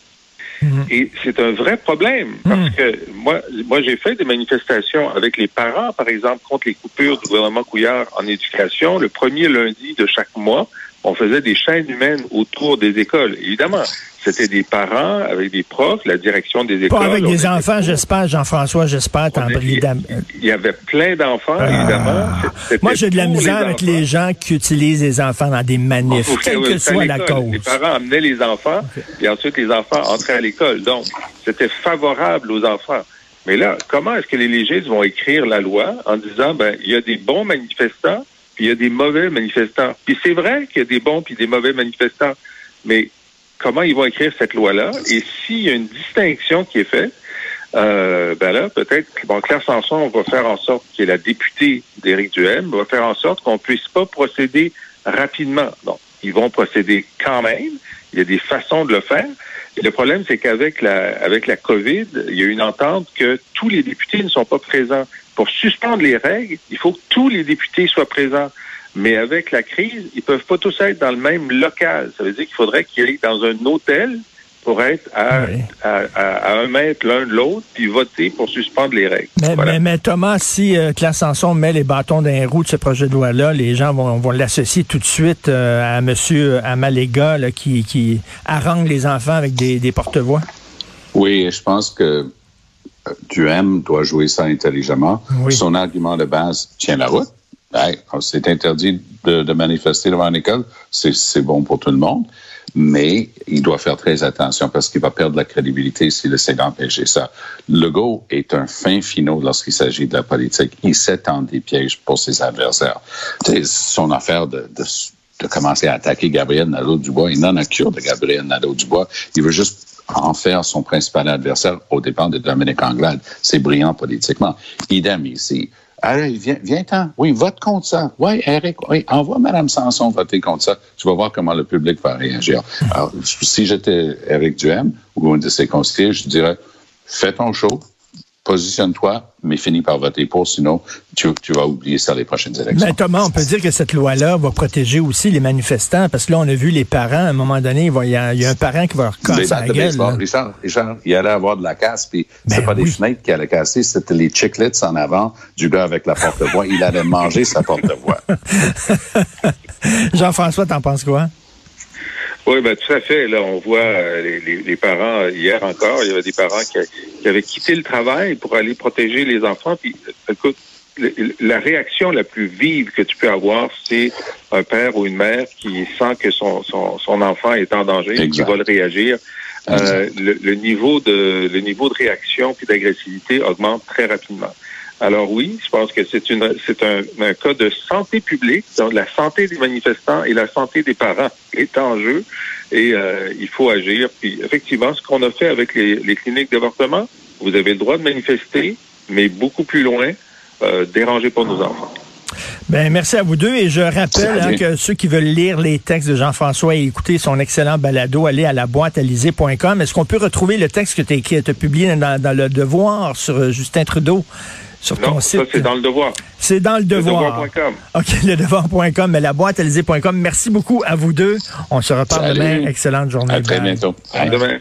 Mhm. 0.62 0.86
Et 0.91 1.12
c'est 1.24 1.39
un 1.39 1.51
vrai 1.51 1.77
problème 1.77 2.36
parce 2.44 2.60
mhm. 2.60 2.72
que 2.72 3.00
moi, 3.13 3.41
moi 3.65 3.82
j'ai 3.82 3.96
fait 3.96 4.15
des 4.15 4.25
manifestations 4.25 5.10
avec 5.10 5.38
les 5.38 5.48
parents, 5.48 5.94
par 5.94 6.08
exemple, 6.10 6.41
contre 6.48 6.68
les 6.68 6.74
coupures 6.74 7.18
du 7.18 7.27
gouvernement 7.27 7.63
Couillard 7.63 8.08
en 8.18 8.27
éducation. 8.27 9.00
Le 9.00 9.10
premier 9.10 9.48
lundi 9.48 9.96
de 9.98 10.06
chaque 10.06 10.36
mois, 10.36 10.70
on 11.03 11.15
faisait 11.15 11.41
des 11.41 11.56
chaînes 11.56 11.89
humaines 11.89 12.22
autour 12.32 12.77
des 12.77 13.00
écoles. 13.00 13.36
Évidemment, 13.41 13.84
c'était 14.22 14.48
des 14.48 14.63
parents 14.63 15.22
avec 15.22 15.51
des 15.51 15.63
profs, 15.63 16.01
la 16.06 16.18
direction 16.18 16.65
des 16.65 16.84
écoles. 16.84 17.00
Pas 17.00 17.06
avec 17.06 17.25
des 17.25 17.46
enfants, 17.46 17.82
j'espère, 17.82 18.27
Jean-François, 18.27 18.86
j'espère. 18.86 19.29
Il 19.62 20.46
y 20.46 20.51
avait 20.51 20.74
plein 20.74 21.15
d'enfants, 21.15 21.58
ah. 21.58 21.70
évidemment. 21.70 22.27
Moi, 22.82 22.94
j'ai 22.96 23.10
de 23.10 23.18
la 23.18 23.27
misère 23.27 23.58
avec 23.58 23.82
les 23.82 24.06
gens 24.06 24.32
qui 24.38 24.56
utilisent 24.56 25.01
les 25.01 25.22
enfants 25.22 25.50
dans 25.50 25.63
des 25.63 25.77
manifs, 25.77 26.29
quelle 26.44 26.62
que 26.62 26.77
soit 26.77 27.06
la 27.06 27.20
cause. 27.20 27.51
Les 27.51 27.60
parents 27.60 27.96
amenaient 27.96 28.22
les 28.22 28.41
enfants, 28.41 28.82
et 29.22 29.29
ensuite 29.29 29.58
les 29.58 29.72
enfants 29.72 30.01
entraient 30.01 30.34
à 30.34 30.41
l'école. 30.41 30.82
Donc, 30.82 31.06
c'était 31.46 31.70
favorable 31.70 32.51
aux 32.51 32.65
enfants. 32.65 33.03
Mais 33.46 33.56
là, 33.56 33.77
comment 33.88 34.15
est-ce 34.15 34.27
que 34.27 34.36
les 34.36 34.50
légistes 34.50 34.88
vont 34.88 35.01
écrire 35.01 35.46
la 35.46 35.62
loi 35.62 35.96
en 36.06 36.18
disant, 36.18 36.53
ben, 36.53 36.75
il 36.84 36.91
y 36.91 36.96
a 36.96 37.01
des 37.01 37.18
bons 37.18 37.46
manifestants, 37.46 38.25
puis 38.60 38.66
il 38.66 38.68
y 38.68 38.72
a 38.74 38.75
des 38.75 38.89
mauvais 38.89 39.30
manifestants. 39.30 39.96
Puis 40.04 40.20
c'est 40.22 40.34
vrai 40.34 40.68
qu'il 40.68 40.82
y 40.82 40.86
a 40.86 40.86
des 40.86 41.00
bons 41.00 41.22
puis 41.22 41.34
des 41.34 41.48
mauvais 41.48 41.72
manifestants, 41.72 42.34
mais 42.84 43.10
comment 43.58 43.84
ils 43.84 43.96
vont 43.96 44.04
écrire 44.04 44.34
cette 44.38 44.54
loi-là? 44.54 44.92
Et 45.10 45.24
s'il 45.24 45.62
y 45.62 45.70
a 45.70 45.75
une 45.75 45.88
distinction 45.88 46.66
qui 46.66 46.80
est 46.80 46.84
faite, 46.84 47.13
euh, 47.75 48.36
ben 48.36 48.51
là, 48.51 48.68
peut-être 48.68 49.08
bon, 49.24 49.39
Claire 49.39 49.63
Sanson 49.63 50.10
va 50.10 50.25
faire 50.25 50.46
en 50.46 50.58
sorte, 50.58 50.84
qui 50.92 51.04
est 51.04 51.06
la 51.06 51.18
députée 51.18 51.84
d'Éric 52.00 52.34
Duhem, 52.34 52.70
va 52.70 52.84
faire 52.84 53.06
en 53.06 53.16
sorte 53.16 53.39
qu'on 53.39 53.58
puisse 53.58 53.88
pas 53.88 54.06
procéder 54.06 54.74
rapidement. 55.06 55.72
Donc, 55.86 56.01
ils 56.22 56.34
vont 56.34 56.50
procéder 56.50 57.06
quand 57.24 57.42
même. 57.42 57.72
Il 58.12 58.20
y 58.20 58.22
a 58.22 58.25
des 58.25 58.39
façons 58.39 58.84
de 58.84 58.92
le 58.92 59.00
faire. 59.00 59.28
Le 59.81 59.91
problème, 59.91 60.24
c'est 60.27 60.38
qu'avec 60.38 60.81
la, 60.81 61.17
avec 61.24 61.48
la 61.48 61.55
COVID, 61.55 62.07
il 62.27 62.36
y 62.36 62.43
a 62.43 62.48
une 62.48 62.62
entente 62.62 63.07
que 63.15 63.39
tous 63.53 63.69
les 63.69 63.83
députés 63.83 64.24
ne 64.24 64.29
sont 64.29 64.45
pas 64.45 64.59
présents. 64.59 65.07
Pour 65.36 65.50
suspendre 65.50 66.03
les 66.03 66.17
règles, 66.17 66.57
il 66.69 66.77
faut 66.77 66.91
que 66.91 67.00
tous 67.09 67.29
les 67.29 67.43
députés 67.43 67.88
soient 67.88 68.09
présents. 68.09 68.51
Mais 68.95 69.15
avec 69.15 69.51
la 69.51 69.63
crise, 69.63 70.09
ils 70.15 70.24
peuvent 70.24 70.43
pas 70.43 70.57
tous 70.57 70.81
être 70.81 71.00
dans 71.00 71.12
le 71.12 71.17
même 71.17 71.51
local. 71.51 72.12
Ça 72.17 72.24
veut 72.24 72.33
dire 72.33 72.45
qu'il 72.45 72.55
faudrait 72.55 72.83
qu'ils 72.83 73.05
aillent 73.05 73.19
dans 73.21 73.43
un 73.43 73.65
hôtel 73.65 74.19
pour 74.63 74.82
être 74.82 75.10
à, 75.13 75.46
à, 75.84 76.54
un 76.54 76.68
mètre 76.68 77.06
l'un 77.08 77.25
de 77.25 77.32
l'autre, 77.32 77.66
puis 77.74 77.88
voter 77.88 78.30
pour 78.30 78.50
suspendre 78.50 78.94
les 78.94 79.08
règles. 79.08 79.30
Mais, 79.42 79.80
mais, 79.80 79.98
Thomas, 79.98 80.38
si 80.39 80.78
euh, 80.78 80.94
Claire 80.94 81.16
Sanson 81.16 81.54
met 81.54 81.74
les 81.74 81.84
bâtons 81.84 82.22
dans 82.22 82.30
les 82.30 82.46
roues 82.46 82.63
de 82.63 82.68
ce 82.68 82.75
projet 82.75 83.08
de 83.08 83.13
loi-là, 83.13 83.54
les 83.54 83.75
gens 83.75 83.94
vont, 83.94 84.18
vont 84.18 84.32
l'associer 84.32 84.84
tout 84.84 85.00
de 85.00 85.06
suite 85.06 85.48
euh, 85.48 85.98
à 85.98 86.00
M. 86.00 86.13
Amalega 86.63 87.38
là, 87.38 87.51
qui, 87.51 87.84
qui 87.84 88.22
harangue 88.46 88.88
les 88.88 89.06
enfants 89.06 89.34
avec 89.34 89.56
des, 89.56 89.80
des 89.80 89.92
porte-voix. 89.92 90.42
Oui, 91.13 91.50
je 91.50 91.62
pense 91.62 91.89
que 91.89 92.04
euh, 92.04 93.13
Duhem 93.30 93.82
doit 93.82 94.04
jouer 94.04 94.28
ça 94.28 94.44
intelligemment. 94.44 95.24
Son 95.50 95.74
argument 95.74 96.18
de 96.18 96.25
base 96.25 96.70
tient 96.78 96.98
la 96.98 97.08
route 97.08 97.30
c'est 98.22 98.48
interdit 98.48 99.01
de, 99.24 99.54
manifester 99.54 100.10
devant 100.10 100.30
l'école, 100.30 100.66
c'est 100.92 101.42
bon 101.42 101.63
pour 101.63 101.80
tout 101.80 101.92
le 101.92 101.98
monde, 101.98 102.25
mais 102.75 103.29
il 103.47 103.61
doit 103.61 103.77
faire 103.77 103.97
très 103.97 104.23
attention 104.23 104.69
parce 104.69 104.89
qu'il 104.89 105.01
va 105.01 105.11
perdre 105.11 105.35
la 105.35 105.45
crédibilité 105.45 106.09
s'il 106.09 106.33
essaie 106.33 106.53
d'empêcher 106.53 107.05
ça. 107.05 107.31
Legault 107.67 108.23
est 108.29 108.53
un 108.53 108.67
fin 108.67 109.01
finot 109.01 109.41
lorsqu'il 109.41 109.73
s'agit 109.73 110.07
de 110.07 110.13
la 110.13 110.23
politique. 110.23 110.77
Il 110.83 110.95
s'étend 110.95 111.41
des 111.41 111.59
pièges 111.59 111.99
pour 111.99 112.19
ses 112.19 112.41
adversaires. 112.41 112.99
C'est 113.45 113.65
son 113.65 114.11
affaire 114.11 114.47
de, 114.47 114.69
de, 114.75 115.47
commencer 115.47 115.88
à 115.88 115.93
attaquer 115.93 116.29
Gabriel 116.29 116.69
Nadeau-Dubois. 116.69 117.31
Il 117.31 117.39
n'en 117.39 117.55
a 117.55 117.65
cure 117.65 117.91
de 117.91 118.01
Gabriel 118.01 118.43
Nadeau-Dubois. 118.43 119.07
Il 119.35 119.43
veut 119.43 119.51
juste 119.51 120.03
en 120.07 120.33
faire 120.33 120.65
son 120.65 120.83
principal 120.83 121.27
adversaire 121.27 121.79
au 121.89 122.01
dépens 122.01 122.29
de 122.29 122.38
Dominique 122.38 122.81
Anglade. 122.81 123.19
C'est 123.41 123.59
brillant 123.59 123.93
politiquement. 123.93 124.55
Idem 124.89 125.25
ici. 125.25 125.69
Allez, 126.01 126.38
viens, 126.38 126.58
viens-t'en. 126.63 127.12
Oui, 127.18 127.32
vote 127.32 127.60
contre 127.60 127.86
ça. 127.86 128.12
Oui, 128.20 128.41
Eric, 128.46 128.77
oui, 128.89 129.06
envoie 129.08 129.39
Mme 129.39 129.70
Sanson 129.70 130.10
voter 130.10 130.39
contre 130.39 130.63
ça. 130.63 130.77
Tu 130.98 131.08
vas 131.08 131.13
voir 131.13 131.32
comment 131.32 131.53
le 131.53 131.63
public 131.63 132.00
va 132.01 132.15
réagir. 132.15 132.62
Alors, 132.91 133.12
si 133.24 133.65
j'étais 133.65 134.18
Eric 134.27 134.58
Duhem 134.58 134.91
ou 135.15 135.34
un 135.34 135.38
de 135.38 135.50
ses 135.50 135.68
conseillers, 135.68 136.13
je 136.13 136.27
dirais, 136.27 136.58
fais 137.06 137.34
ton 137.34 137.53
show, 137.53 137.79
positionne-toi, 138.50 139.32
mais 139.44 139.58
finis 139.58 139.84
par 139.84 140.00
voter 140.00 140.25
pour, 140.25 140.48
sinon 140.48 140.82
tu, 141.15 141.32
vas 141.53 141.68
oublier 141.68 142.00
ça 142.00 142.15
les 142.15 142.25
prochaines 142.25 142.60
élections. 142.60 142.88
Mais 142.88 142.94
Thomas, 142.94 143.24
on 143.24 143.29
peut 143.29 143.46
dire 143.46 143.62
que 143.62 143.70
cette 143.70 143.94
loi-là 143.94 144.38
va 144.38 144.50
protéger 144.50 145.00
aussi 145.00 145.29
les 145.29 145.39
manifestants, 145.39 146.10
parce 146.10 146.25
que 146.25 146.32
là, 146.32 146.39
on 146.39 146.48
a 146.48 146.56
vu 146.56 146.72
les 146.72 146.84
parents, 146.84 147.27
à 147.27 147.29
un 147.29 147.34
moment 147.34 147.62
donné, 147.62 147.91
il 147.94 148.10
y, 148.10 148.15
a, 148.15 148.50
un 148.50 148.56
parent 148.56 148.88
qui 148.88 148.98
va 148.98 149.03
leur 149.03 149.20
casser 149.20 149.46
la 149.46 149.68
gueule. 149.68 150.01
Richard, 150.18 150.53
Richard, 150.63 150.96
il 151.06 151.13
allait 151.13 151.29
avoir 151.29 151.58
de 151.58 151.63
la 151.63 151.75
casse, 151.75 152.08
puis 152.08 152.25
ben 152.48 152.56
c'est 152.56 152.65
pas 152.65 152.74
des 152.74 152.88
fenêtres 152.88 153.22
qui 153.22 153.32
allaient 153.32 153.48
casser, 153.48 153.84
c'était 153.84 154.15
les 154.15 154.32
chiclets 154.32 154.84
en 154.84 154.96
avant 154.96 155.36
du 155.56 155.70
gars 155.70 155.84
avec 155.84 156.08
la 156.08 156.15
porte-voix. 156.15 156.65
il 156.65 156.84
allait 156.84 157.03
manger 157.03 157.46
sa 157.46 157.62
porte-voix. 157.62 158.20
Jean-François, 160.15 160.65
t'en 160.65 160.82
penses 160.82 161.03
quoi? 161.03 161.29
Oui, 162.50 162.62
ben 162.62 162.75
tout 162.75 162.94
à 162.94 163.00
fait. 163.00 163.27
Là, 163.27 163.44
on 163.44 163.60
voit 163.60 163.77
euh, 163.77 164.39
les, 164.65 164.75
parents 164.75 165.27
hier 165.27 165.63
encore. 165.63 166.00
Il 166.01 166.10
y 166.10 166.12
avait 166.12 166.24
des 166.24 166.32
parents 166.32 166.63
qui, 166.63 167.27
avaient 167.27 167.44
quitté 167.44 167.75
le 167.75 167.84
travail 167.84 168.34
pour 168.34 168.56
aller 168.56 168.74
protéger 168.74 169.24
les 169.24 169.44
enfants. 169.44 169.75
Puis, 169.75 169.96
écoute, 170.27 170.58
la 171.39 171.60
réaction 171.60 172.10
la 172.10 172.24
plus 172.24 172.48
vive 172.48 172.89
que 172.89 173.03
tu 173.03 173.15
peux 173.18 173.29
avoir, 173.29 173.70
c'est 173.84 174.12
un 174.51 174.63
père 174.63 174.98
ou 174.98 175.06
une 175.06 175.15
mère 175.15 175.46
qui 175.60 175.86
sent 176.00 176.15
que 176.20 176.32
son, 176.32 176.63
son, 176.63 177.22
enfant 177.22 177.53
est 177.53 177.72
en 177.72 177.86
danger 177.86 178.20
et 178.20 178.29
qui 178.29 178.41
va 178.41 178.56
le 178.56 178.63
réagir. 178.63 179.20
Euh, 179.70 180.10
le, 180.18 180.56
niveau 180.56 181.00
de 181.00 181.48
le 181.53 181.60
niveau 181.60 181.89
de 181.89 181.94
réaction 181.94 182.56
puis 182.56 182.65
d'agressivité 182.65 183.41
augmente 183.44 183.86
très 183.86 184.08
rapidement. 184.08 184.51
Alors 185.01 185.32
oui, 185.32 185.58
je 185.63 185.70
pense 185.70 185.91
que 185.94 186.03
c'est 186.03 186.29
une 186.29 186.53
c'est 186.65 186.84
un, 186.84 187.01
un, 187.22 187.34
cas 187.34 187.53
de 187.53 187.70
santé 187.70 188.20
publique, 188.20 188.65
donc 188.77 188.94
la 188.94 189.08
santé 189.08 189.48
des 189.48 189.58
manifestants 189.58 190.24
et 190.25 190.34
la 190.34 190.48
santé 190.48 190.84
des 190.84 190.94
parents 190.94 191.29
est 191.53 191.77
en 191.77 191.98
jeu 191.98 192.24
et 192.72 192.94
euh, 192.94 193.34
il 193.39 193.48
faut 193.48 193.70
agir. 193.70 194.10
Puis 194.20 194.39
effectivement, 194.44 194.94
ce 194.94 195.01
qu'on 195.01 195.24
a 195.24 195.32
fait 195.32 195.48
avec 195.48 195.74
les, 195.74 195.96
les 195.96 196.15
cliniques 196.15 196.51
d'avortement, 196.51 197.08
vous 197.39 197.56
avez 197.56 197.72
le 197.72 197.77
droit 197.77 197.98
de 197.98 198.03
manifester, 198.03 198.75
mais 199.10 199.29
beaucoup 199.29 199.63
plus 199.63 199.84
loin, 199.84 200.12
euh, 200.62 200.86
déranger 200.86 201.29
pour 201.29 201.46
nos 201.46 201.62
enfants. 201.62 201.94
Ben, 202.68 202.91
merci 202.91 203.18
à 203.18 203.24
vous 203.24 203.36
deux. 203.36 203.56
Et 203.56 203.70
je 203.70 203.82
rappelle 203.82 204.41
hein, 204.41 204.56
que 204.56 204.75
ceux 204.75 204.94
qui 204.94 205.08
veulent 205.08 205.24
lire 205.24 205.60
les 205.60 205.79
textes 205.79 206.08
de 206.08 206.15
Jean-François 206.15 206.75
et 206.75 206.84
écouter 206.84 207.18
son 207.18 207.39
excellent 207.39 207.77
balado, 207.77 208.27
allez 208.27 208.46
à 208.46 208.53
la 208.53 208.68
boîte 208.68 208.98
Est-ce 208.98 209.94
qu'on 209.94 210.06
peut 210.06 210.18
retrouver 210.18 210.58
le 210.58 210.70
texte 210.70 210.96
que 210.96 211.01
tu 211.01 211.36
as, 211.36 211.53
publié 211.53 211.96
dans, 211.96 212.22
dans, 212.22 212.38
Le 212.38 212.50
Devoir 212.50 213.15
sur 213.15 213.36
euh, 213.36 213.51
Justin 213.51 213.86
Trudeau? 213.86 214.24
Sur 214.81 215.00
ton 215.00 215.19
site. 215.19 215.41
Ça, 215.41 215.45
c'est 215.51 215.62
dans 215.62 215.75
le 215.75 215.81
devoir. 215.81 216.13
C'est 216.39 216.59
dans 216.59 216.77
le 216.77 216.83
devoir. 216.83 217.41
Ledevoir.com. 217.43 217.74
OK, 217.95 218.24
ledevoir.com, 218.24 219.12
mais 219.12 219.21
la 219.21 219.33
boîte 219.33 219.59
Merci 220.13 220.50
beaucoup 220.50 220.83
à 220.86 220.95
vous 220.95 221.13
deux. 221.13 221.38
On 221.71 221.81
se 221.81 221.93
reparle 221.93 222.33
demain. 222.33 222.65
Excellente 222.67 223.09
journée. 223.09 223.33
À 223.33 223.41
très 223.41 223.59
bientôt. 223.59 223.95
À 224.13 224.27
demain. 224.27 224.59